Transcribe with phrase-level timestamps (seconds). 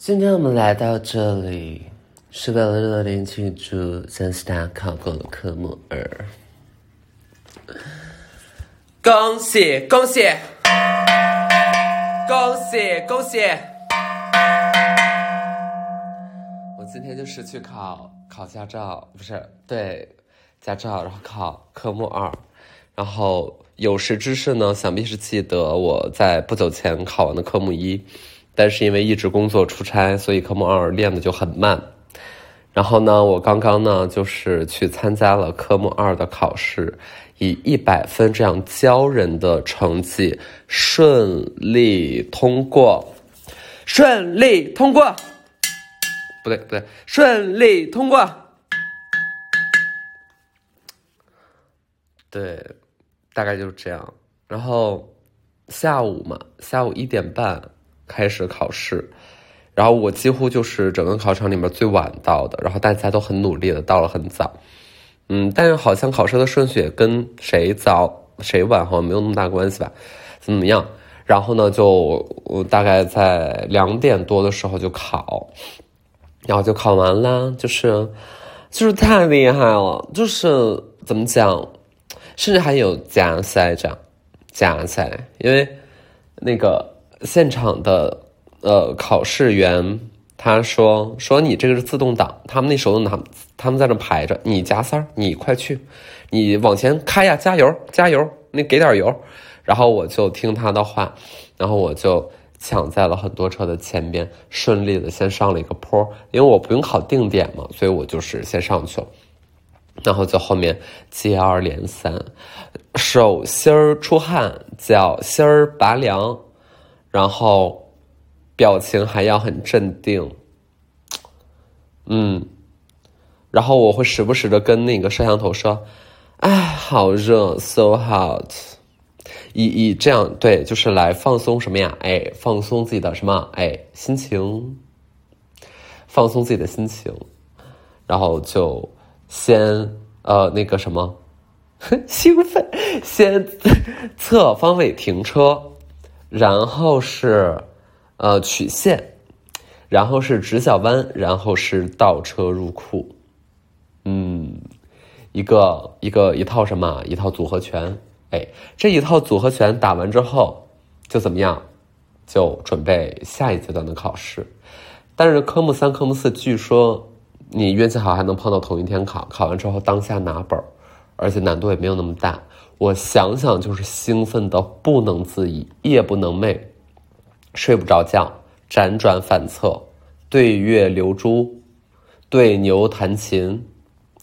[0.00, 1.82] 今天我们来到这里，
[2.30, 6.24] 是为了热烈庆祝江西大考过了科目二。
[9.02, 10.22] 恭喜恭喜
[12.26, 13.40] 恭喜恭喜！
[16.78, 20.08] 我今天就是去考考驾照，不是对
[20.62, 22.32] 驾照，然后考科目二，
[22.94, 28.02] 然后有识之士呢，想必是记得我在不久前考完的科目一。
[28.60, 31.82] 但是因为一直工作出差，所以科目二练的就很慢。
[32.74, 36.92] 然后呢，我刚刚呢就是去参加了科目二的考试，
[37.38, 43.02] 以一百分这样骄人的成绩顺利通过，
[43.86, 45.16] 顺利通过，
[46.44, 48.30] 不对不对，顺利通过。
[52.28, 52.62] 对，
[53.32, 54.12] 大概就是这样。
[54.46, 55.10] 然后
[55.68, 57.58] 下午嘛，下午一点半。
[58.10, 59.08] 开始考试，
[59.72, 64.52] 然后我几乎就是整个考场里面最晚到的，然后大家都很努力的到了很早，
[65.28, 69.92] 嗯，但是好像考试的顺序也跟谁早谁晚好像没有那么大关系吧，
[70.40, 70.84] 怎么样？
[71.24, 71.88] 然后呢，就
[72.44, 75.48] 我大概在两点多的时候就考，
[76.48, 78.08] 然后就考完了，就是
[78.70, 80.48] 就是太厉害了，就是
[81.06, 81.64] 怎么讲，
[82.34, 83.96] 甚至还有加赛这样
[84.50, 85.66] 加赛，因为
[86.36, 86.84] 那个。
[87.22, 88.22] 现场的
[88.62, 90.00] 呃考试员
[90.36, 93.22] 他说说你这个是自动挡，他们那手动挡
[93.58, 95.78] 他们在那排着，你加塞儿，你快去，
[96.30, 99.14] 你往前开呀，加油加油，你给点油，
[99.64, 101.14] 然后我就听他的话，
[101.58, 109.06] 然后我就抢在了很多车的前边，顺利的先上了一个坡，因为我不用考定点嘛，所以我就是先上去了，
[110.02, 110.78] 然后就后面
[111.10, 112.18] 接二连三，
[112.94, 116.38] 手心儿出汗，脚心儿拔凉。
[117.10, 117.92] 然后，
[118.56, 120.30] 表情还要很镇定，
[122.06, 122.46] 嗯，
[123.50, 125.82] 然后我会时不时的跟那个摄像头说
[126.38, 128.52] ：“哎，好热，so hot。”
[129.52, 131.96] 以以这样对，就是来放松什么呀？
[132.00, 133.48] 哎，放松自己的什么？
[133.54, 134.78] 哎，心情，
[136.06, 137.12] 放松自己的心情，
[138.06, 138.88] 然后就
[139.28, 139.58] 先
[140.22, 141.12] 呃那个什么，
[142.06, 142.64] 兴奋，
[143.02, 143.44] 先
[144.16, 145.60] 侧方位停车。
[146.30, 147.62] 然后是，
[148.16, 149.14] 呃，曲线，
[149.88, 153.16] 然后是直角弯，然后是倒车入库，
[154.04, 154.60] 嗯，
[155.32, 157.02] 一个一个一套什么？
[157.04, 157.98] 一套组合拳。
[158.30, 158.46] 哎，
[158.76, 160.68] 这一套组合拳打完之后，
[161.08, 161.60] 就怎么样？
[162.28, 164.46] 就准备下一阶段的考试。
[165.16, 167.08] 但是科目三、科目四，据说
[167.48, 170.64] 你运气好还能碰到同一天考，考完之后当下拿本儿，
[171.16, 172.40] 而且难度也没有那么大。
[172.80, 176.58] 我想想，就是兴奋的不能自已，夜不能寐，
[177.54, 178.32] 睡不着觉，
[178.70, 179.78] 辗转反侧，
[180.30, 181.60] 对月流珠，
[182.30, 183.62] 对牛弹琴，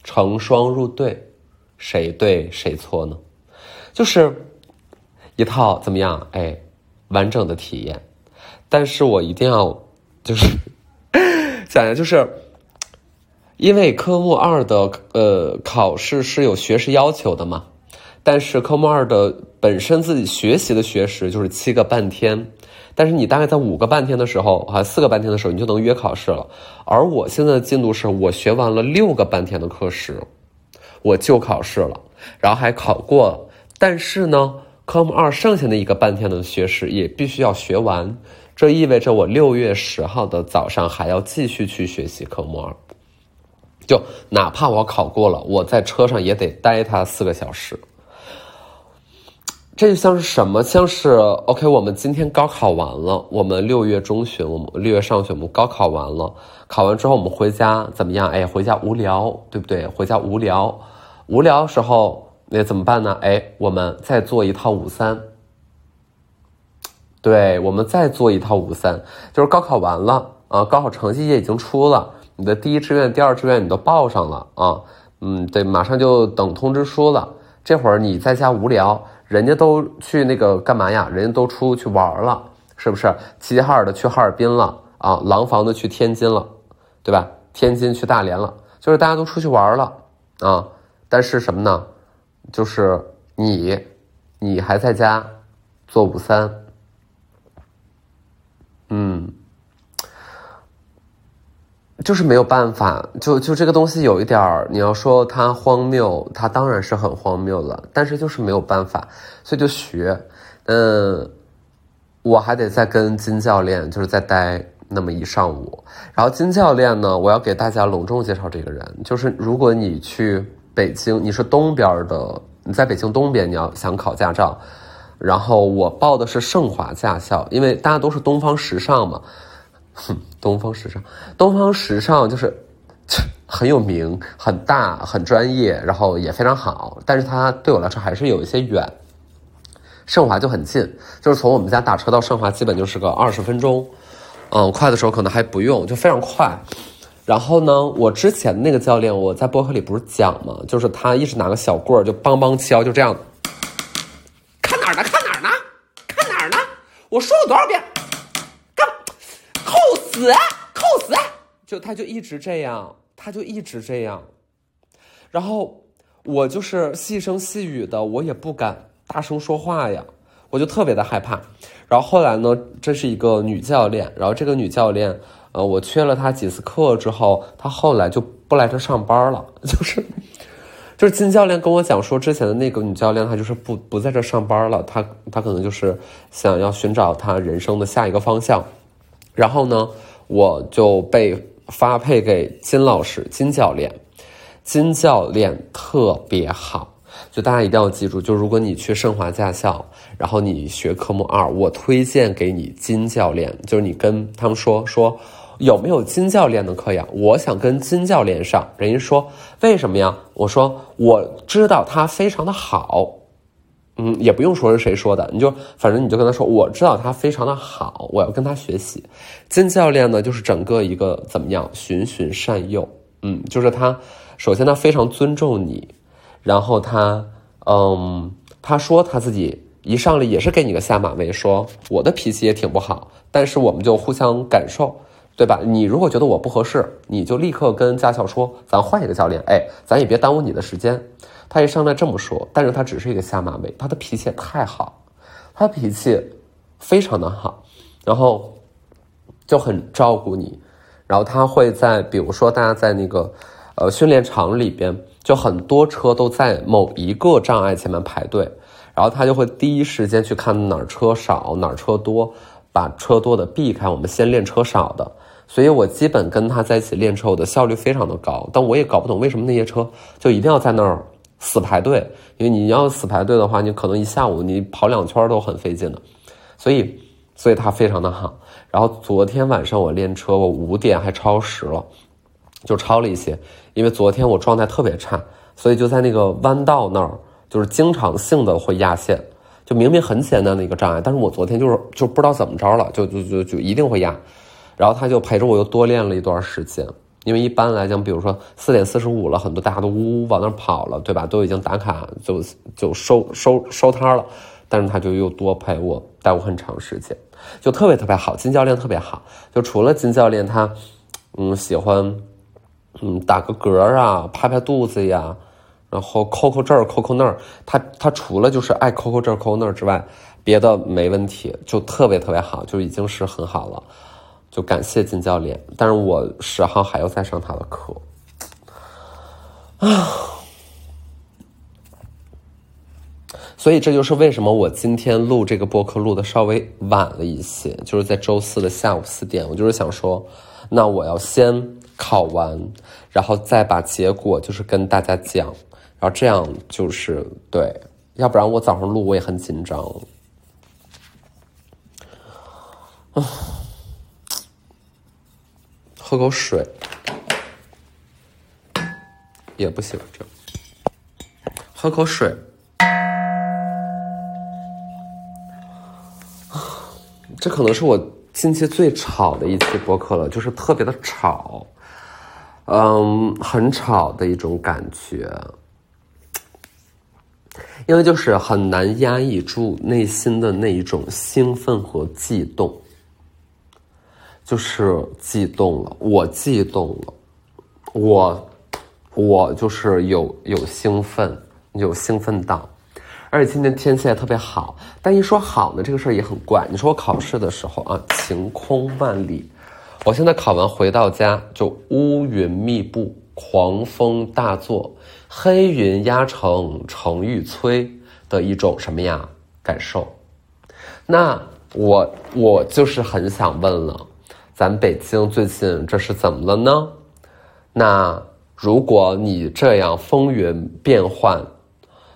[0.03, 1.23] 成双入对，
[1.77, 3.15] 谁对谁错呢？
[3.93, 4.47] 就是
[5.35, 6.27] 一套怎么样？
[6.31, 6.59] 哎，
[7.09, 8.03] 完整的体验。
[8.69, 9.83] 但是我一定要
[10.23, 10.47] 就是
[11.69, 12.27] 讲一下，就是
[13.57, 17.67] 因为科目二的呃考试是有学时要求的嘛。
[18.27, 22.51] 但是科目二的本身自己学习的学时就是七个半天，
[22.93, 26.45] 但是你大概在五个半天的时候，还四个半天的时候，你就能约考试了。
[26.83, 30.21] 而我现在的进度是我学完了六个半天的课时，
[31.03, 31.97] 我就考试了，
[32.37, 33.49] 然后还考过了。
[33.79, 38.13] 但是呢，科目二剩下的一个半天的学时也必须要学完，
[38.57, 42.75] 这意味着我六月十号的早上还要继续去学习科目二，
[43.87, 47.79] 就哪怕我考过了，我在车上也得待它四个小时。
[49.77, 50.63] 这就像是什么？
[50.63, 51.11] 像是
[51.45, 56.33] OK，我们今天高考完了，我们六月中旬，我们六月上旬，我们高考完了，
[56.65, 58.27] 考完之后我们回家怎么样？
[58.29, 59.85] 哎，回家无聊，对不对？
[59.85, 60.79] 回家无聊，
[61.27, 63.15] 无聊时候那怎么办呢？
[63.21, 65.21] 哎，我们再做一套五三，
[67.21, 68.99] 对，我们再做一套五三，
[69.31, 74.81] 就是高考完了啊，高考成绩也已经出了，你的第一志愿、第二志愿你都报上了啊，
[75.21, 77.29] 嗯，对，马上就等通知书了，
[77.63, 78.99] 这会儿你在家无聊。
[79.27, 81.09] 人家都去那个干嘛呀？
[81.11, 82.41] 人家都出去玩了，
[82.75, 83.13] 是不是？
[83.39, 86.47] 齐齐哈尔的去哈尔滨了啊，廊坊的去天津了，
[87.03, 87.27] 对吧？
[87.53, 89.93] 天津去大连了，就是大家都出去玩了
[90.39, 90.67] 啊。
[91.09, 91.85] 但是什么呢？
[92.51, 93.03] 就是
[93.35, 93.77] 你，
[94.39, 95.25] 你还在家
[95.87, 96.49] 做五三，
[98.89, 99.33] 嗯。
[102.07, 109.05] 就是没有办法，就就这个东西有一点儿，你要说它荒谬，它当然是很荒谬了，但是就是没有办法，
[109.43, 110.17] 所以就学，
[110.67, 111.29] 嗯，
[112.21, 115.83] 我还得再跟金教练就是再待那么一上午。
[116.13, 120.41] 然后金教练呢，我要给大家隆重介绍这个人，就是如果你去
[120.73, 124.57] 北京，你是东边的，你在北京东边，你要想考驾照，
[125.17, 129.21] 然后我报的是盛华驾校，因为大家都是东方时尚嘛，
[129.97, 131.03] 哼， 东方时尚，
[131.37, 132.55] 东方时尚就是
[133.45, 138.87] 很有名、很大、很专业，然后也非常好，但是它对我来说还是有一些远。
[140.05, 140.89] 盛华就很近，
[141.21, 143.85] 就是从我们家打车到盛华，基本就是个二十分钟。
[144.51, 146.57] 嗯，快的时候可能还不用，就非常快。
[147.25, 150.57] 然后呢，我之前那个教练，我在博客里不是讲吗？
[150.65, 153.13] 就是他一直拿个小棍儿就梆梆敲，就这样。
[154.61, 155.03] 看哪儿呢？
[155.03, 155.49] 看哪儿呢？
[156.07, 156.57] 看哪儿呢？
[157.09, 157.83] 我说了多少遍？
[160.17, 160.33] 死，
[160.73, 161.13] 扣死！
[161.67, 164.23] 就他就一直这样，他就一直这样。
[165.29, 165.83] 然后
[166.23, 168.85] 我就是细声细语的，我也不敢。
[169.05, 170.03] 大声说话呀，
[170.49, 171.39] 我就特别的害怕。
[171.87, 175.19] 然后后来呢，这是一个女教练，然后这个女教练，
[175.51, 179.45] 呃，我缺了她几次课之后，她后来就不来这上班了。
[179.63, 180.03] 就是，
[180.97, 185.95] 就是金教练跟我讲说，之前的那个女教练她就是不不在这上班了，她她可能就是
[186.31, 188.63] 想要寻找她人生的下一个方向。
[189.33, 189.87] 然后呢，
[190.27, 191.35] 我就被
[191.67, 193.91] 发配给金老师，金教练，
[194.63, 196.93] 金教练特别好。
[197.31, 199.83] 就大家一定要记住，就如果你去盛华驾校，
[200.17, 203.57] 然后你学科目二，我推荐给你金教练。
[203.65, 205.17] 就是你跟他们说说
[205.57, 207.07] 有没有金教练的课呀？
[207.11, 208.67] 我想跟金教练上。
[208.77, 209.27] 人家说
[209.61, 210.15] 为什么呀？
[210.35, 213.09] 我说我知道他非常的好，
[213.97, 219.03] 嗯，也不用说是谁说的，你就反正你就跟他说，我知道他非常的好，我要跟他学习。
[219.49, 222.87] 金教练呢，就是整个一个怎么样，循循善诱，
[223.23, 223.99] 嗯，就是他
[224.37, 225.87] 首先他非常尊重你。
[226.43, 227.25] 然后他，
[227.65, 234.95] 嗯，他说他自己一上来也是给你个下马威，说我的脾气也挺不好，但是我们就互相感受，
[235.35, 235.59] 对吧？
[235.65, 241.01] 你如果觉得我不合适，你就立刻跟驾校说，咱换一个教练，哎，咱也别耽误你的时间。
[241.49, 245.01] 他一上来这么说，但是他只是一个下马威，他的脾气也太好，
[245.53, 246.21] 他脾气
[246.79, 247.63] 非常的好，
[248.05, 248.53] 然后
[249.45, 250.59] 就很照顾你，
[251.05, 253.31] 然后他会在比如说大家在那个
[253.75, 254.97] 呃训练场里边。
[255.27, 258.49] 就很多车都在某一个障碍前面排队，
[258.95, 262.33] 然后他就会第一时间去看哪儿车少哪儿车多，
[262.71, 265.11] 把车多的避开，我们先练车少的。
[265.45, 268.49] 所以我基本跟他在一起练车，我的效率非常的高。
[268.53, 269.85] 但我也搞不懂为什么那些车
[270.17, 271.03] 就一定要在那儿
[271.39, 272.05] 死排队，
[272.37, 276.01] 因为你要死排队的话，你可能一下午你跑两圈都很费劲的。
[276.57, 276.99] 所以，
[277.35, 278.37] 所以他非常的好。
[278.71, 281.85] 然后昨天晚上我练车，我五点还超时了。
[282.63, 283.37] 就超了一些，
[283.75, 285.23] 因为昨天我状态特别差，
[285.55, 287.17] 所以就在那个弯道那儿，
[287.49, 289.23] 就是经常性的会压线。
[289.63, 294.13] 就明明很简单的一个障碍，但是我昨天就是就不知道怎么着了，就就就就一定会压。
[294.75, 296.85] 然后他就陪着我又多练了一段时间，
[297.27, 301.25] 因为一般来讲，比如说四点四十五了，很多大家都呜呜往那儿跑了，对吧？
[301.25, 302.41] 都已经打卡就
[302.73, 304.23] 就收收收摊了，
[304.69, 307.17] 但是他就又多陪我带我很长时间，
[307.59, 308.33] 就特别特别好。
[308.37, 309.21] 金教练特别好，
[309.53, 310.71] 就除了金教练他
[311.37, 312.17] 嗯喜欢。
[312.99, 315.35] 嗯，打个嗝啊，拍拍肚子呀，
[315.91, 317.37] 然后抠抠这儿，抠抠那儿。
[317.63, 320.03] 他他除了就是爱抠抠这儿，抠那儿之外，
[320.43, 323.83] 别的没问题，就特别特别好，就已经是很好了。
[324.57, 327.95] 就感谢金教练，但是我十号还要再上他的课
[329.77, 330.09] 啊。
[333.55, 340.25] 所以这就是为什么我今天录这个播客录的稍微晚了一些，就是在周四的下午四点，我就是想说，
[340.69, 341.77] 那我要先。
[341.99, 342.59] 考完，
[343.09, 345.47] 然后再把结果就是跟大家讲，
[345.99, 347.73] 然后这样就是对，
[348.13, 349.79] 要不然我早上录我也很紧张。
[353.13, 353.25] 啊，
[356.09, 356.65] 喝口水
[359.57, 360.25] 也不行，这
[361.75, 362.33] 喝口水。
[367.41, 367.99] 这可能是我
[368.31, 371.67] 近期最吵的一期播客了，就是特别的吵。
[372.67, 375.29] 嗯，很吵的一种感觉，
[377.85, 382.81] 因为就是很难压抑住内心的那一种兴奋和悸动，
[384.47, 387.13] 就是悸动了，我悸动了，
[387.91, 388.49] 我
[389.13, 391.37] 我就是有有兴奋，
[391.73, 392.67] 有兴奋到，
[393.29, 396.65] 而且今天天气还特别好，但一说好呢，这个事儿也很怪。
[396.71, 399.51] 你说我考试的时候啊，晴空万里。
[400.05, 404.89] 我现在考完回到家，就乌云密布，狂风大作，
[405.27, 407.85] 黑云压城城欲摧
[408.29, 409.27] 的一种什么呀
[409.61, 410.07] 感受？
[411.05, 411.37] 那
[411.73, 414.07] 我我就是很想问了，
[414.57, 416.89] 咱北京最近这是怎么了呢？
[417.73, 418.19] 那
[418.55, 421.39] 如果你这样风云变幻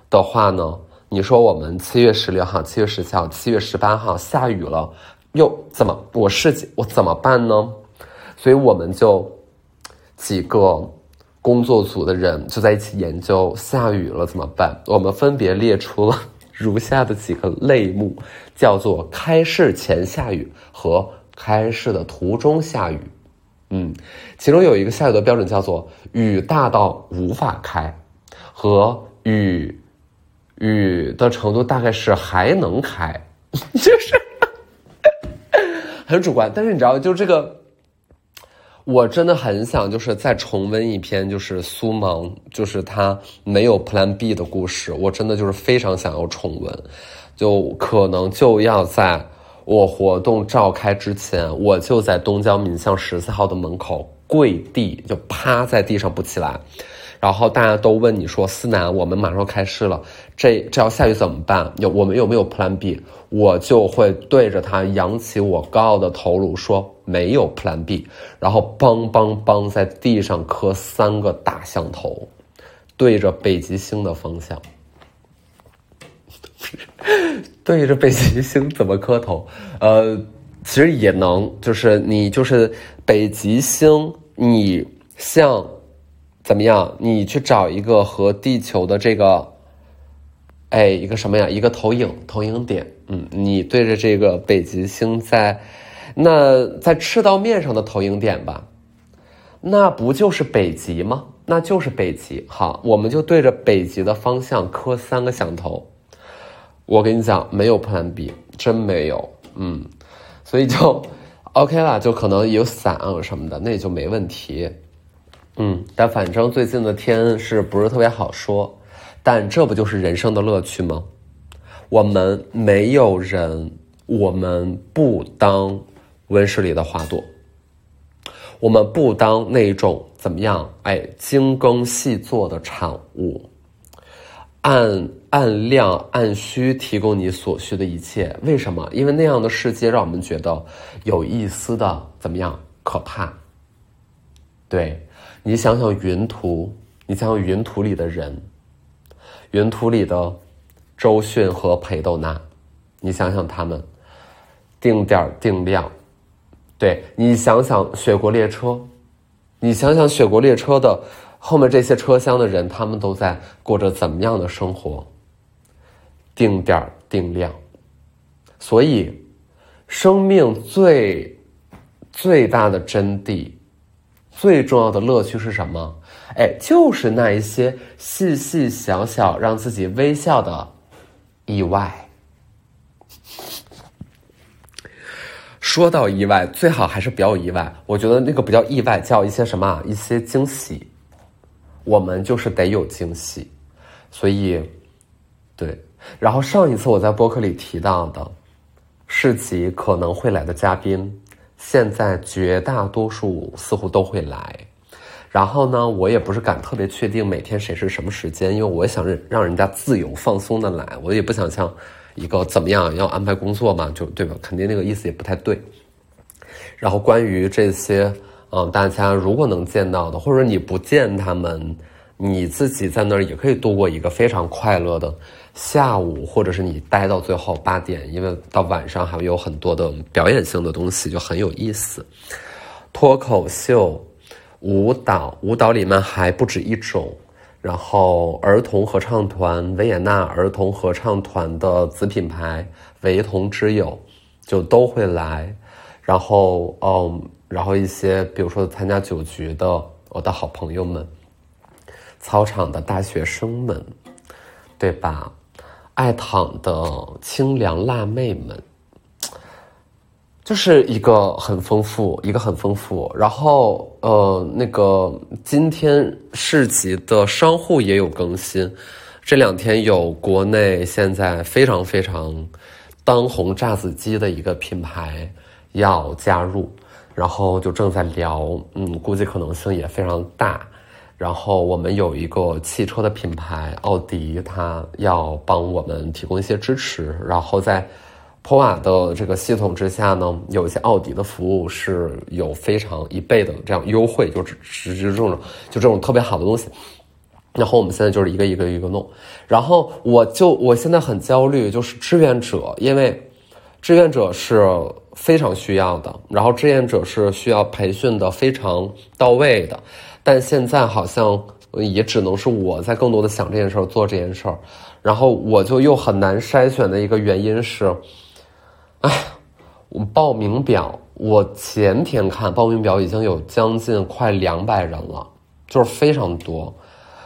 [0.10, 0.76] 的话呢？
[1.08, 4.92] 你说我们七月十六号、七月十七号、七月十八号下雨了，
[5.34, 5.96] 又怎么？
[6.14, 7.72] 我是我怎么办呢？
[8.36, 9.32] 所以我们就
[10.18, 10.92] 几个
[11.44, 14.76] 工作组的人就在一起研究下雨了怎么办。
[14.88, 16.18] 我们分别列出了
[16.52, 18.16] 如下的几个类目，
[18.56, 21.08] 叫做开市前下雨和
[21.44, 23.00] 开市的途中下雨。
[23.72, 23.92] 嗯，
[24.38, 27.92] 其中有一个下雨的标准叫做雨大到无法开，
[28.54, 29.76] 和雨。
[30.58, 33.20] 雨的程度大概是还能开，
[33.74, 34.14] 就是
[36.06, 36.52] 很主观。
[36.54, 37.60] 但是你知道，就这个，
[38.84, 44.94] 我真的很想就是再重温一篇，就是苏芒，就是他没有 Plan B 的故事。
[44.94, 46.84] 我真的就是非常想要重温，
[47.36, 49.26] 就可能就要在
[49.66, 56.60] 我活动召开之前，我就在东郊民巷十四号的门口跪地，就趴在地上不起来。
[57.20, 60.02] 然后大家都问你说：“思南，我们马上开市了，
[60.36, 61.72] 这这要下雨怎么办？
[61.78, 63.00] 有我们有没有 Plan B？”
[63.30, 68.08] 我就会对着他扬起我高傲的头颅说：“没有 Plan B。”
[68.42, 72.28] 然后梆梆梆在地上磕三个大响头，
[72.98, 74.60] 对着北极星的方向。
[77.64, 79.48] 对着北极星怎么磕头？
[79.80, 80.18] 呃，
[80.64, 82.72] 其实也能，就是你就是
[83.06, 84.88] 北极星，你
[85.18, 85.66] 像。
[86.44, 86.96] 怎么样？
[86.98, 89.48] 你去找一个和地球的这个，
[90.70, 91.48] 哎，一个什么呀？
[91.48, 92.92] 一个投影投影点。
[93.08, 95.62] 嗯，你对着这个北极星在，
[96.16, 98.68] 那在赤道面上的投影点吧，
[99.62, 101.26] 那不就是北极吗？
[101.46, 102.44] 那就是北极。
[102.48, 105.91] 好，我们就对着北极的方向磕三个响头。
[106.92, 109.30] 我跟你讲，没有 Plan B，真没有。
[109.56, 109.82] 嗯，
[110.44, 111.02] 所以就
[111.54, 114.70] OK 了，就可能有伞什么的，那也就没问题。
[115.56, 118.78] 嗯，但反正最近的天是不是特别好说？
[119.24, 121.02] 但这不就是人生的乐趣吗？
[121.88, 123.72] 我们没有人，
[124.06, 125.80] 我们不当
[126.28, 127.24] 温室里的花朵，
[128.60, 130.70] 我们不当那种怎么样？
[130.84, 133.50] 哎，精耕细作的产物，
[134.62, 138.36] 按按量按需提供你所需的一切。
[138.44, 138.88] 为什么？
[138.92, 140.66] 因为那样的世界让我们觉得
[141.04, 143.32] 有一丝的怎么样可怕？
[144.70, 145.06] 对。
[145.44, 146.72] 你想想云图，
[147.08, 148.40] 你想想云图里的人，
[149.50, 150.32] 云图里的
[150.96, 152.40] 周迅和裴斗娜，
[153.00, 153.84] 你想想他们
[154.80, 155.92] 定点定量，
[156.78, 158.80] 对你想想雪国列车，
[159.60, 161.02] 你想想雪国列车的
[161.44, 165.06] 后面这些车厢的人，他们都在过着怎么样的生活？
[166.36, 167.52] 定点定量，
[168.60, 169.12] 所以
[169.88, 171.36] 生命最
[172.14, 173.52] 最大的真谛。
[174.30, 176.00] 最重要的乐趣是什么？
[176.36, 180.72] 哎，就是那一些细细小小让自己微笑的
[181.46, 181.92] 意外。
[185.60, 187.74] 说到意外，最好还是不要意外。
[187.88, 189.82] 我觉得那个不叫意外，叫一些什么？
[189.88, 190.88] 一些惊喜。
[191.84, 193.50] 我们就是得有惊喜，
[194.10, 194.62] 所以，
[195.56, 195.80] 对。
[196.20, 198.32] 然后上一次我在播客里提到的
[199.08, 201.18] 市集可能会来的嘉宾。
[201.64, 204.60] 现在绝大多数似乎都会来，
[205.30, 211.72] 然后呢，我也不是敢特别确定每天谁是什么时间，因为我想让让人家自由放松的来，我也不想像
[212.16, 214.36] 一个怎么样要安排工作嘛，就对吧？
[214.42, 215.62] 肯定那个意思也不太对。
[216.78, 218.12] 然后关于这些，
[218.52, 221.76] 嗯，大家如果能见到的，或者你不见他们，
[222.18, 225.14] 你自己在那儿也可以度过一个非常快乐的。
[225.54, 232.06] 下午，或者是你待到最后八点，因为到晚上还会有很多的表演性的东西，就很有意思。
[232.94, 234.06] 脱口秀、
[234.60, 237.10] 舞蹈，舞蹈里面还不止一种。
[237.62, 242.68] 然后儿童合唱团，维也纳儿童合唱团的子品牌
[243.02, 243.98] 维童之友
[244.46, 245.56] 就都会来。
[246.02, 249.68] 然后，嗯，然后一些比如说参加酒局的
[250.10, 251.06] 我的好朋友们，
[252.20, 253.86] 操场的大学生们，
[254.80, 255.32] 对吧？
[255.94, 256.84] 爱躺的
[257.22, 258.58] 清凉辣妹们，
[260.44, 263.12] 就是一个很丰富，一个很丰富。
[263.14, 268.74] 然后，呃，那个今天市集的商户也有更新。
[269.22, 272.48] 这两天有国内现在非常非常
[273.04, 275.32] 当红炸子鸡的一个品牌
[275.74, 276.74] 要加入，
[277.14, 280.66] 然后就正在聊，嗯，估计可能性也非常大。
[281.18, 287.16] 然后我们有一个汽车的品牌奥迪，它要帮我们提供一些支持。
[287.28, 287.88] 然后在
[288.42, 295.38] 普瓦的这个系统之下呢，有一些奥迪的服务是有非常一倍的这样优惠，就只只这种
[295.70, 296.68] 就这种特别好的东西。
[297.54, 299.08] 然后我们现在就是一个一个一个弄，
[299.46, 303.30] 然后我就我现在很焦虑，就是志愿者，因为
[303.80, 304.66] 志愿者是
[305.14, 309.80] 非常需要的，然后志愿者是需要培训的非常到位的，
[310.24, 311.42] 但现在好像
[311.74, 314.58] 也只能是我在更多的想这件事儿，做这件事儿，
[315.02, 317.96] 然后我就又很难筛选的一个原因是，
[319.02, 319.12] 哎，
[319.90, 325.28] 我报名表，我前天看报名表已经有将近快两百人了，
[325.68, 326.74] 就是非常多。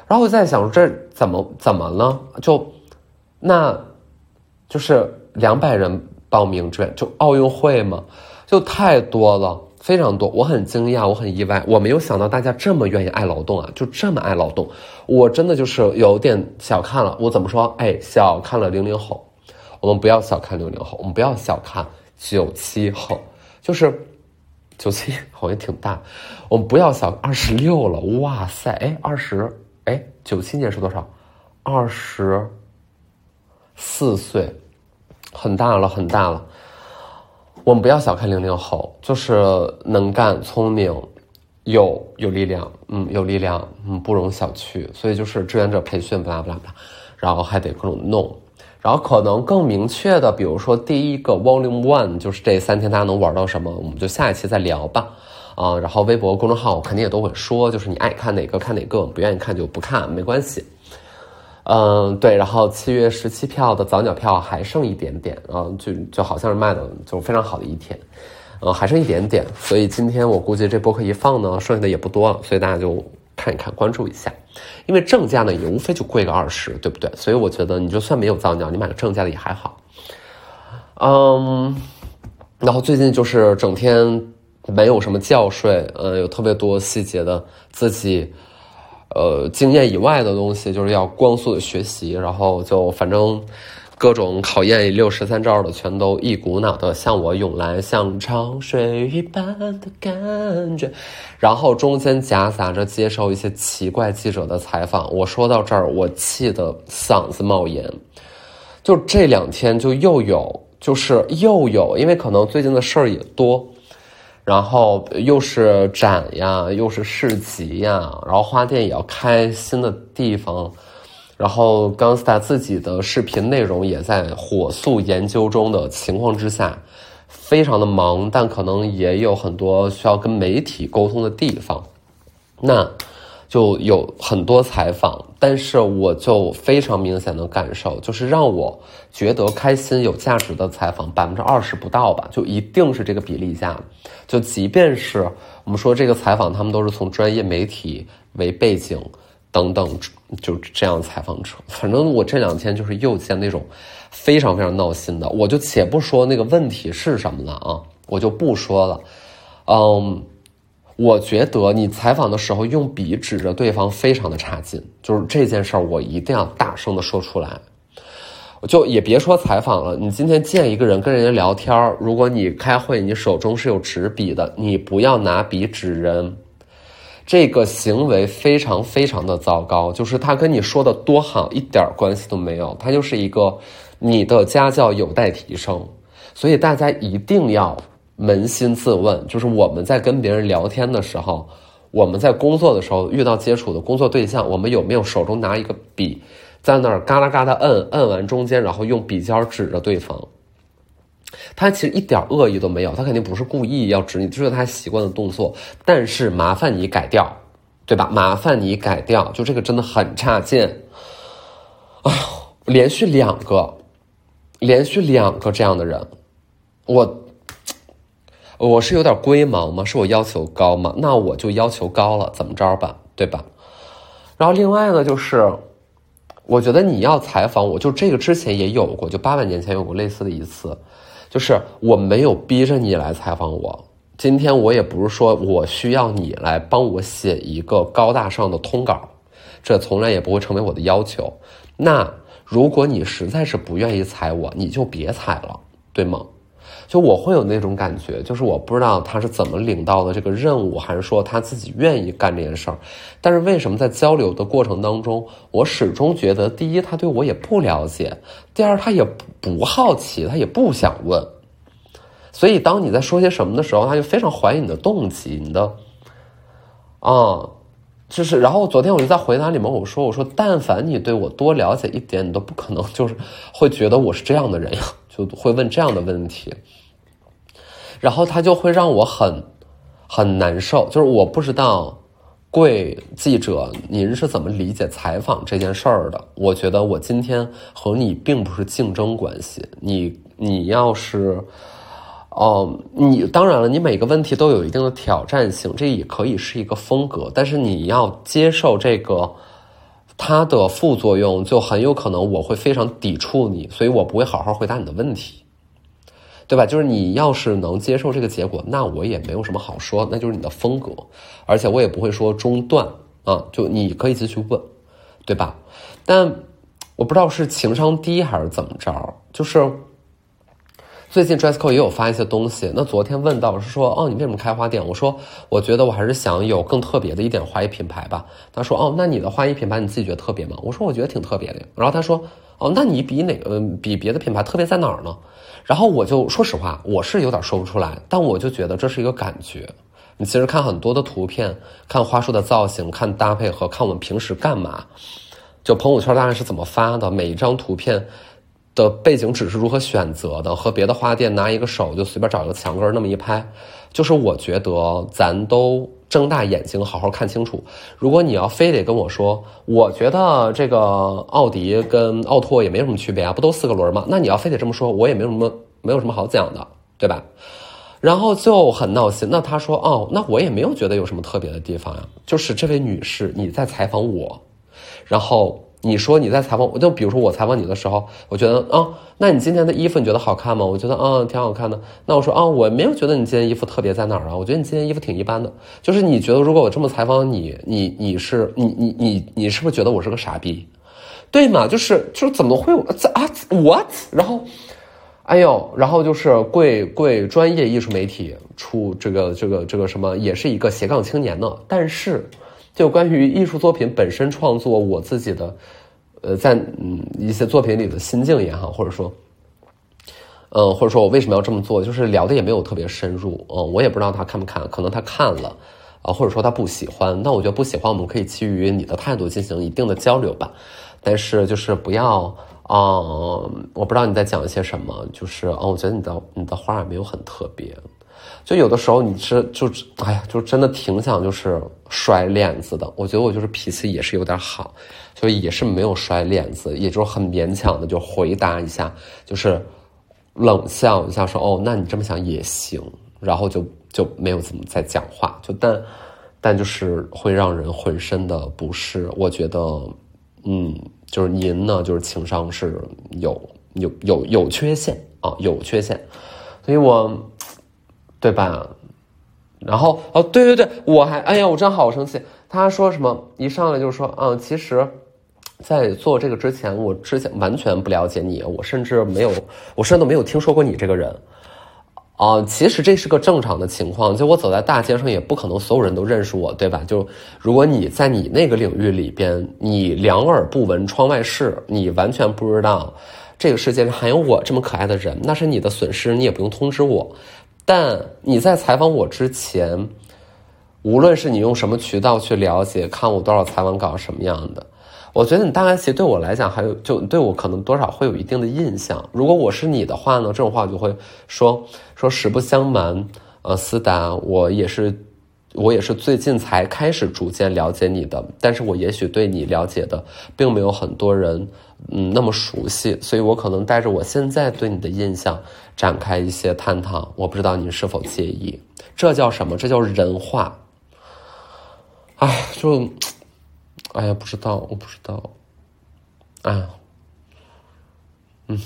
[0.07, 2.19] 然后我在想，这怎么怎么了？
[2.41, 2.63] 就，
[3.39, 3.75] 那，
[4.69, 8.03] 就是两百人报名志愿，就奥运会嘛，
[8.45, 10.27] 就太多了，非常多。
[10.27, 14.69] 我很惊讶，我很意外，我没有想到大家这么愿意爱劳动啊，就这么爱劳动。
[15.05, 17.73] 我真的就是有点小看了，我怎么说？
[17.77, 19.25] 哎，小看了零零后。
[19.79, 21.85] 我们不要小看零零后，我们不要小看
[22.17, 23.17] 九七后，
[23.61, 23.97] 就是
[24.77, 26.01] 九七 好像挺大。
[26.49, 29.49] 我们不要小二十六了，哇塞，哎，二十。
[29.85, 31.07] 哎，九七年是多少？
[31.63, 32.45] 二十
[33.75, 34.51] 四岁，
[35.35, 36.43] 很大了，很大了。
[37.63, 39.43] 我们不要小看零零后，就是
[39.83, 40.95] 能干、聪明、
[41.63, 44.87] 有有力量，嗯，有力量，嗯，不容小觑。
[44.93, 46.75] 所以就是志愿者培训，巴拉巴拉巴拉，
[47.17, 48.33] 然后还得各种弄。
[48.81, 55.09] 然后可能更明确的，比如说第一个 Volume One，就是这三天大家能玩到什么，我们就下一期再聊吧。
[55.55, 60.63] 啊，然后微博公众号肯定也都会说，就是你爱看哪个看哪个，不愿意看就不看，没关系。
[61.65, 67.99] 嗯，对，然后七月十七票的早鸟票还剩一点点，啊，就就好像是卖的就非常好的一天，
[68.59, 73.03] 呃，还剩一点点，所以今天我估计这播客一放呢，剩下的也不多了，所以大家就
[73.35, 74.31] 看一看，关注一下，
[74.85, 77.11] 因为正价呢也无非就贵个二十，对不对？
[77.15, 79.77] 所以我觉得你就算没有早鸟，你买个正价的也还好。
[81.01, 81.75] 嗯，
[82.59, 84.23] 然后最近就是整天。
[84.67, 88.33] 没有什么觉睡，嗯，有特别多细节的自己，
[89.13, 93.41] 呃，经验以外的东西，就是要光速的学习，然后就反正
[93.97, 100.91] 各种考验六十三招的全都一股脑的向我涌来，像潮水一般的感觉，
[101.39, 105.09] 然后中间夹杂着接受一些奇怪记者的采访。
[105.13, 107.89] 我说到这儿，我气得嗓子冒烟，
[108.83, 113.65] 就这两天就又有，就是又有，因为可能最近的事儿也多。
[114.45, 120.71] 然后又是展呀，又是市集呀，然后花店也要开新的地方，
[121.35, 126.77] 然后 Gangsta 自己的视频内容也在火速研究中的情况之下，
[127.27, 131.83] 非常的忙，但可能也有很多需要跟媒体沟通的地方，
[132.61, 132.87] 那。
[133.55, 138.77] 就有很多采访，但是我就非常明显的感受，就是让我
[139.13, 143.79] 觉得开心、有价值的采访，百分之二十不到吧，就一定是这个比例下。
[144.27, 145.25] 就即便是
[145.63, 149.01] 我们说这个采访，他们都是从专业媒体为背景
[149.53, 149.97] 等等，
[150.41, 151.51] 就这样采访者。
[151.69, 153.65] 反正我这两天就是又见那种
[154.11, 158.99] 非常非常闹心的，我就且不说那个问题是什么了啊，我就不说了，
[159.67, 160.21] 嗯。
[160.97, 167.59] 我觉得你采访的时候用笔指着对方非常的差劲，就是这件事儿我一定要大声的说出来。
[168.69, 176.35] 就也别说采访了，你今天见一个人跟人家聊天如果你开会你手中是有纸笔的，你不要拿笔指人，
[177.25, 179.91] 这个行为非常非常的糟糕。
[179.91, 183.55] 就是他跟你说的多好一点关系都没有，他就是一个
[183.99, 185.85] 你的家教有待提升，
[186.33, 187.75] 所以大家一定要。
[188.17, 191.49] 扪心自问，就是我们在跟别人聊天的时候，
[191.91, 196.21] 我们在工作的时候遇到接触的工作对象，我们有没有手中拿一个笔，
[196.61, 200.17] 在那儿嘎啦嘎啦摁，摁完中间，然后用笔尖指着对方？
[201.57, 205.53] 他其实一点恶意都没有，他肯定不是故意要指你，这是他习惯的动作。
[205.83, 207.35] 但是麻烦你改掉，
[207.85, 208.09] 对吧？
[208.09, 210.63] 麻烦你改掉，就这个真的很差劲。
[212.03, 212.13] 啊，
[212.65, 213.73] 连续两个，
[214.59, 216.07] 连续两个这样的人，
[216.85, 217.24] 我。
[218.57, 219.83] 我是有点龟毛吗？
[219.83, 220.93] 是我要求高吗？
[220.97, 223.43] 那我就要求高了，怎么着吧，对吧？
[224.37, 225.51] 然后另外呢，就是
[226.45, 230.77] 我觉得你要采访我，就这个之前也有过，就八百年前有过类似的一次，
[231.29, 233.85] 就是我没有逼着你来采访我。
[234.17, 239.09] 今天我也不是说我需要你来帮我写一个高大上的通稿，
[239.61, 241.33] 这从来也不会成为我的要求。
[241.75, 242.09] 那
[242.45, 245.59] 如果你实在是不愿意采我，你就别采了，
[245.91, 246.25] 对吗？
[246.87, 252.77] 就我会有那种感觉，就是我不知道他是怎么领到的这个任务，还是说他自己愿意干这件事儿。
[253.21, 258.17] 但是为什么在交流的过程当中，我始终觉得，第一，他对我也不了解；
[258.53, 259.03] 第二，他也
[259.41, 261.27] 不好奇，他也不想问。
[262.31, 265.73] 所以，当你在说些什么的时候，他就非常怀疑你的动机，你的，
[266.99, 267.49] 啊。
[268.07, 273.15] 就是，然后昨天我就在回答里面，我说，我说，但凡你对我多了解一点，你都不可能就是
[273.51, 276.53] 会觉得我是这样的人呀，就会问这样的问题。
[277.99, 279.43] 然后他就会让我很
[280.07, 281.97] 很难受，就是我不知道
[282.51, 286.23] 贵记者您是怎么理解采访这件事儿的。
[286.35, 291.43] 我觉得我今天和你并不是竞争关系，你你要是。
[292.37, 299.33] 哦，你当然了，你每个问题都有一定的挑战性，这也可以是一个风格，但是你要接受这个
[300.17, 305.44] 它的副作用，就很有可能我会非常抵触你，所以我不会好好回答你的问题，
[306.47, 306.65] 对吧？
[306.65, 310.91] 就是你要是能接受这个结果，那我也没有什么好说，那就是你的风格，
[311.45, 312.87] 而且我也不会说中断
[313.23, 314.59] 啊，就你可以继续问，
[315.25, 315.55] 对吧？
[316.05, 316.35] 但
[316.95, 319.71] 我不知道是情商低还是怎么着，就是。
[321.07, 322.69] 最近 Dressco 也有发一些东西。
[322.75, 324.85] 那昨天问到是说，哦，你为什么开花店？
[324.85, 328.25] 我说，我觉得我还是想有更特别的一点花艺品牌吧。
[328.51, 330.57] 他说，哦，那你的花艺品牌你自己觉得特别吗？
[330.61, 331.61] 我说，我觉得挺特别的。
[331.73, 332.21] 然后他说，
[332.57, 335.17] 哦，那你比哪个比别的品牌特别在哪儿呢？
[335.65, 339.67] 然后我就说实话，我是有点说不出来，但我就觉得这是一个感觉。
[340.17, 341.57] 你其实看很多的图片，
[341.89, 344.85] 看花束的造型，看搭配和看我们平时干嘛，
[345.63, 348.07] 就朋友圈大概是怎么发的，每一张图片。
[348.75, 350.53] 的背景纸是如何选择的？
[350.53, 353.49] 和别的花店拿一个手就随便找一个墙根那么一拍，
[353.93, 357.63] 就是我觉得咱都睁大眼睛好好看清楚。
[357.97, 360.77] 如果你要非得跟我说，我觉得这个
[361.29, 364.05] 奥迪跟奥拓也没什么区别啊，不都四个轮吗？
[364.07, 367.23] 那你要非得这么说，我也没有什么没有什么好讲的，对吧？
[367.99, 369.27] 然后就很闹心。
[369.31, 372.05] 那他说，哦，那我也没有觉得有什么特别的地方呀。
[372.25, 374.41] 就是这位女士，你在采访我，
[375.05, 375.59] 然后。
[375.85, 378.87] 你说你在采访我，就比如说我采访你的时候，我觉得啊，
[379.19, 380.65] 那你今天的衣服你觉得好看吗？
[380.65, 381.79] 我觉得嗯，挺好看的。
[382.07, 384.35] 那我说啊，我没有觉得你今天衣服特别在哪儿啊？
[384.35, 385.53] 我觉得你今天衣服挺一般的。
[385.83, 390.67] 就是你觉得如果我这么采访你，你你是你你你你是不是觉得我是个傻逼？
[391.29, 391.67] 对吗？
[391.67, 393.85] 就是就是怎么会这啊？What？
[394.09, 394.43] 然后，
[395.21, 402.27] 哎呦，然后就是贵贵专业艺术媒体出这个这个这个什么，也是一个斜杠青年呢，但是。
[402.75, 405.55] 就关于艺术作品本身创作，我自己的，
[406.21, 409.09] 呃，在嗯一些作品里的心境也好，或者说，
[410.49, 415.55] 嗯，或者说我为什么要这么做，就是聊的也没有特别深入，嗯，我也不知道他看不看，可能他看了，
[416.01, 420.51] 啊，或者说他不喜欢，那我觉得不喜欢，我们可以基于你的态度进行一定的交流吧，
[421.01, 422.35] 但是就是不要，
[422.67, 427.73] 嗯，我不知道你在讲一些什么，就是，哦，我觉得你的你的画没有很特别。
[428.43, 429.67] 就有的时候你是就
[430.03, 431.59] 哎呀，就真的挺想就是
[431.89, 432.91] 甩脸子的。
[432.95, 434.73] 我觉得我就是脾气也是有点好，
[435.15, 438.93] 所以也是没有甩脸子，也就是很勉强的就回答一下，
[439.25, 439.59] 就是
[440.35, 442.79] 冷笑一下说哦，那你这么想也行，
[443.19, 445.39] 然后就就没有怎么再讲话。
[445.41, 445.81] 就但
[446.39, 449.09] 但就是会让人浑身的不适。
[449.15, 449.59] 我觉得
[450.43, 452.79] 嗯，就是您呢，就是情商是
[453.11, 455.99] 有有有有缺陷啊，有缺陷，
[456.63, 457.11] 所以我。
[458.25, 458.67] 对吧？
[459.59, 462.19] 然后哦，对对对，我还哎呀，我真好生气。
[462.49, 463.23] 他说什么？
[463.37, 464.87] 一上来就说，嗯，其实，
[465.59, 469.31] 在做这个之前，我之前完全不了解你，我甚至没有，
[469.75, 471.15] 我甚至都没有听说过你这个人。
[472.15, 474.15] 啊，其实这是个正常的情况。
[474.15, 476.81] 就我走在大街上，也不可能所有人都认识我，对吧？
[476.87, 477.07] 就
[477.39, 482.91] 如果你在你那个领域里边，你两耳不闻窗外事，你完全不知道
[483.37, 487.13] 这个世界上还有我这么可爱的人，那是你的损失，你也不用通知我。
[487.65, 489.89] 但你在采访我之前，
[490.83, 494.63] 无论是你用什么渠道去了解，看我多少采访稿什么样的，
[495.13, 499.03] 我觉得你大概其实对我来讲，还有就对我可能多少会有一定的印象。
[499.11, 500.95] 如果我是你的话呢，这种话我就会
[501.27, 501.63] 说
[501.95, 503.07] 说实不相瞒，
[503.41, 504.95] 呃，思达，我也是
[505.55, 510.03] 我也是最近才开始逐渐了解你的，但是我也许对你了解的
[510.35, 511.47] 并没有很多人
[511.89, 515.41] 嗯那么熟悉，所以我可能带着我现在对你的印象。
[515.75, 518.57] 展开一些探讨，我不知道您是否介意。
[518.95, 519.57] 这叫什么？
[519.57, 520.57] 这叫人话。
[522.15, 522.87] 哎，就，
[523.91, 525.31] 哎呀，不知道，我不知道。
[526.43, 526.69] 哎呀，
[528.47, 528.57] 嗯，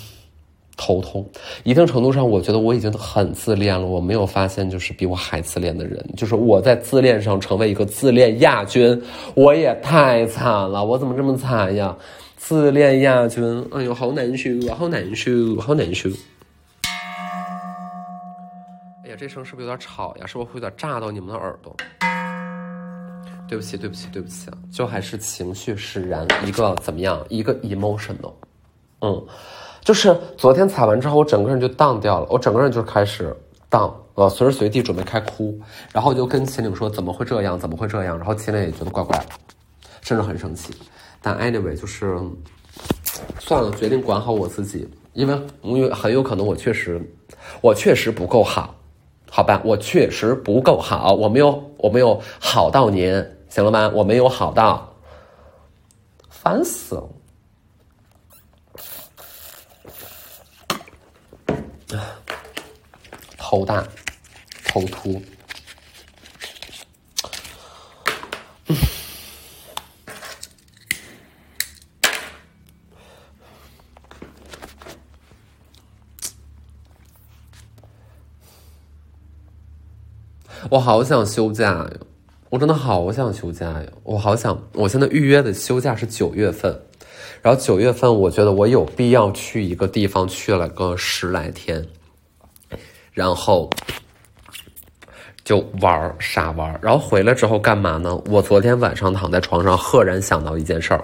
[0.90, 1.24] 沟通。
[1.64, 3.86] 一定程度上，我觉得我已经很自恋了。
[3.86, 6.04] 我没有发现，就是比我还自恋的人。
[6.18, 9.00] 就是我在自恋上成为一个自恋亚军，
[9.36, 10.84] 我也太惨了。
[10.84, 11.96] 我怎么这么惨呀？
[12.36, 16.10] 自恋亚军，哎呦，好难受，好难受，好难受。
[19.04, 20.26] 哎呀，这声是不是有点吵呀？
[20.26, 21.76] 是不是会有点炸到你们的耳朵？
[23.48, 27.26] 对不起，对不起，对不起，就还是情绪使然，一个怎么样？
[27.30, 28.32] 一个 emotional，
[29.02, 29.26] 嗯，
[29.84, 33.36] 就是昨天踩完之后，我整个人就荡掉了，我整个人就开始
[33.70, 35.60] 荡，呃，随时随地准备开哭，
[35.92, 37.58] 然后就跟秦岭说怎么会这样？
[37.60, 38.18] 怎么会这样？
[38.18, 39.26] 然后秦岭也觉得怪怪的，
[40.02, 40.74] 甚至很生气。
[41.22, 42.18] 但 anyway，就是
[43.40, 47.02] 算了，决定管好我自己，因为因为很有可能我确实
[47.62, 48.76] 我确实不够好，
[49.30, 53.26] 好吧，我确实不够好，我没有我没有好到您。
[53.50, 53.92] 行了吗？
[53.96, 54.94] 我没有好到，
[56.30, 57.10] 烦死了！
[63.38, 63.88] 头大，
[64.66, 65.22] 头秃。
[80.70, 81.92] 我好想休假呀！
[82.50, 83.84] 我真的好想休假呀！
[84.04, 86.80] 我好想，我现在预约的休假是九月份，
[87.42, 91.86] 然后九月份我觉得我有必要去一个地方去了个十来天，
[93.14, 93.70] 然后
[95.44, 98.16] 就玩儿傻玩儿，然后回来之后干嘛呢？
[98.28, 101.04] 我昨天晚上躺在床上，赫然想到一件事儿，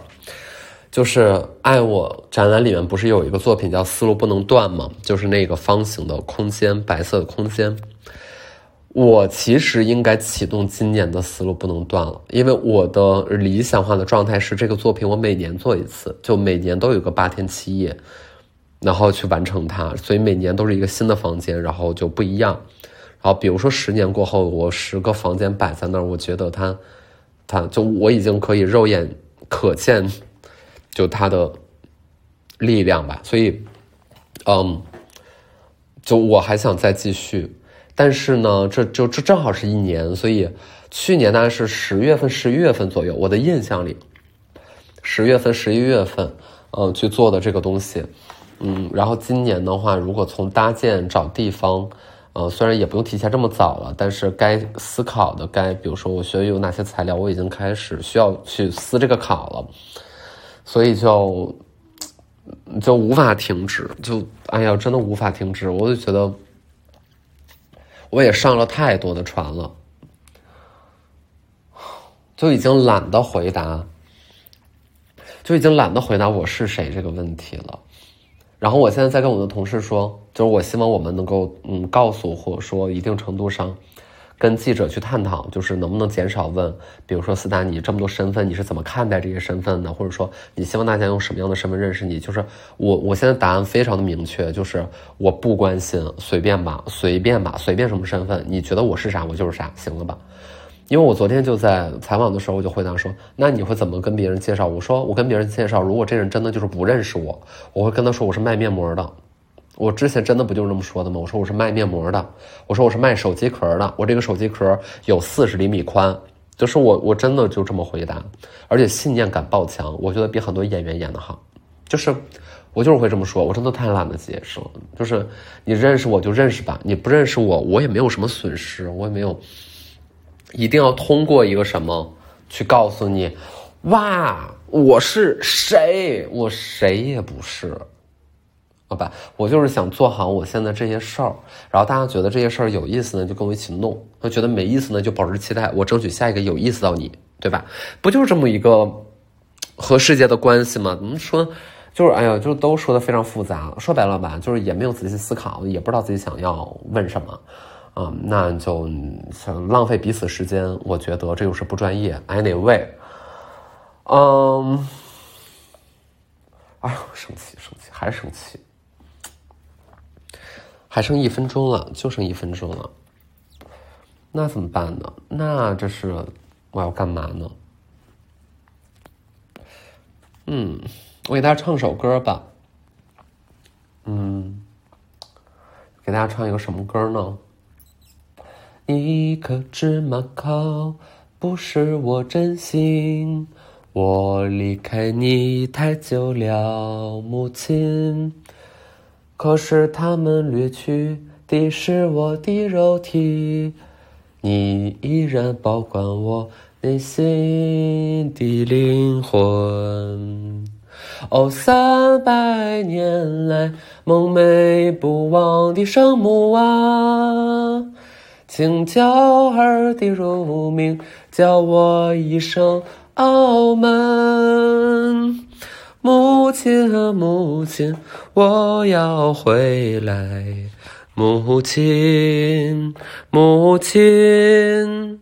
[0.91, 1.29] 就是
[1.61, 4.89] 《爱我》展览里面不是有一个作品叫《思路不能断》吗？
[5.01, 7.75] 就是那个方形的空间，白色的空间。
[8.95, 17.97] 我其实应该启动今年的思路不能断了，因为我的理想化的状态是这个作品我每年做一次，就每年都有个八天七夜，
[18.79, 22.53] 然后去完成它，所以每年都是一个新的房间，然后就不一样。
[23.21, 26.79] 然后比如说十年过后，我十个房间摆在那儿，我觉得它，
[27.45, 29.13] 它就我已经可以肉眼
[29.49, 30.09] 可见，
[30.91, 31.51] 就它的
[32.59, 33.19] 力量吧。
[33.23, 33.61] 所以，
[34.45, 34.81] 嗯，
[36.01, 37.53] 就我还想再继续。
[37.97, 40.49] 但是呢，这就这正好是一年，所以
[40.91, 43.95] 去年大概是十月份、十一月份左右，我的印象里，
[45.01, 46.29] 十月份、十一月份，
[46.71, 48.03] 嗯，去做的这个东西，
[48.59, 51.89] 嗯，然后今年的话，如果从搭建、找地方，
[52.33, 59.65] 呃，虽然也不用提前这么早了，但是该思考的，该比如说我学有哪些材料，我已经开始需要去思这个考了，
[60.65, 61.55] 所以就
[62.81, 66.29] 就无法停止，就哎呀，真的无法停止，我就觉得。
[68.09, 69.75] 我也上了太多的船了，
[72.37, 73.85] 就已经懒得回答，
[75.43, 77.79] 就已经懒得回答我是谁这个问题了。
[78.57, 83.75] 然后我现在在跟我的同事说，就是我希望我们能够嗯告诉或者说一定程度上。
[84.37, 86.73] 跟记者去探讨，就是能不能减少问，
[87.05, 89.93] 比如说斯丹尼这么多身份，你是怎么看待这些身份的？
[89.93, 92.19] 或者说你希望大家用什么样的身份认识你？
[92.19, 92.43] 就是
[92.77, 94.85] 我，我现在答案非常的明确，就是
[95.17, 100.17] 我不关心，随便吧，随便吧，随便什么身份，你觉得我是啥，我就是啥，行了吧？
[100.87, 104.67] 因为我昨天就在采访的时候，我就回答说，那你会怎么跟别人介绍？
[104.67, 107.41] 我说我跟别人介绍，如果这人真的就是不认识我，
[107.73, 109.11] 我会跟他说我是卖面膜的。
[109.77, 111.19] 我之前真的不就是这么说的吗？
[111.19, 112.25] 我说我是卖面膜的，
[112.65, 116.17] 我说我是卖手机壳的，我这个手机壳有四十厘米宽，
[116.55, 118.23] 就是我我真的就这么回答，
[118.67, 121.43] 而且信念感爆强，我觉得比很多演员演的好，
[121.89, 122.15] 就是
[122.73, 125.27] 我就是会这么说，我真的太懒得解释了，就是
[125.65, 129.37] 你认识我就认识吧，你不认识我，我也没有什么损失，我也没有
[130.53, 132.13] 一定要通过一个什么
[132.47, 133.29] 去告诉你，
[133.83, 136.25] 哇，我是谁？
[136.31, 137.77] 我谁也不是。
[138.95, 141.35] 好吧，我就是想做好我现在这些事儿，
[141.69, 143.93] 然后大家觉得这些事儿有意思呢，就跟我一起弄；，
[144.29, 147.65] 觉得没意思呢，就保持期待，我争取下一个有意思到你，对吧？
[147.99, 148.89] 不就是这么一个
[149.75, 150.95] 和世界的关系吗？
[150.95, 151.45] 怎么说？
[151.93, 153.73] 就是哎呀，就都说的非常复杂。
[153.77, 157.37] 说白了吧，就是也没有仔细思考，也不知道自己想要问什么，
[157.95, 158.89] 啊，那就
[159.33, 162.17] 想浪费彼此时间，我觉得这就是不专业。
[162.27, 162.85] Anyway，
[164.05, 164.87] 嗯，
[166.79, 168.59] 哎呦，生气，生气，还是生气。
[170.95, 172.89] 还剩一分钟了，就剩一分钟了，
[174.31, 175.11] 那怎么办呢？
[175.27, 176.25] 那这是
[176.71, 177.51] 我要干嘛呢？
[180.45, 180.79] 嗯，
[181.27, 182.43] 我给大家唱首歌吧。
[184.05, 184.61] 嗯，
[186.05, 187.37] 给大家唱一个什么歌呢？
[188.85, 190.95] 一颗芝麻糕，
[191.37, 193.49] 不是我真心，
[193.91, 198.33] 我离开你太久了，母亲。
[199.37, 201.17] 可是他们掠去
[201.47, 203.73] 的是我的肉体，
[204.41, 206.49] 你依然保管我
[206.81, 210.65] 内心的灵魂。
[211.29, 217.85] 哦，三百年来梦寐不忘的圣母啊，
[218.47, 220.99] 请叫儿的乳名，
[221.31, 222.81] 叫我一声
[223.15, 224.94] 澳门。
[226.05, 227.95] 母亲啊，母亲，
[228.35, 230.45] 我要回来。
[231.15, 232.93] 母亲，
[233.31, 235.14] 母亲。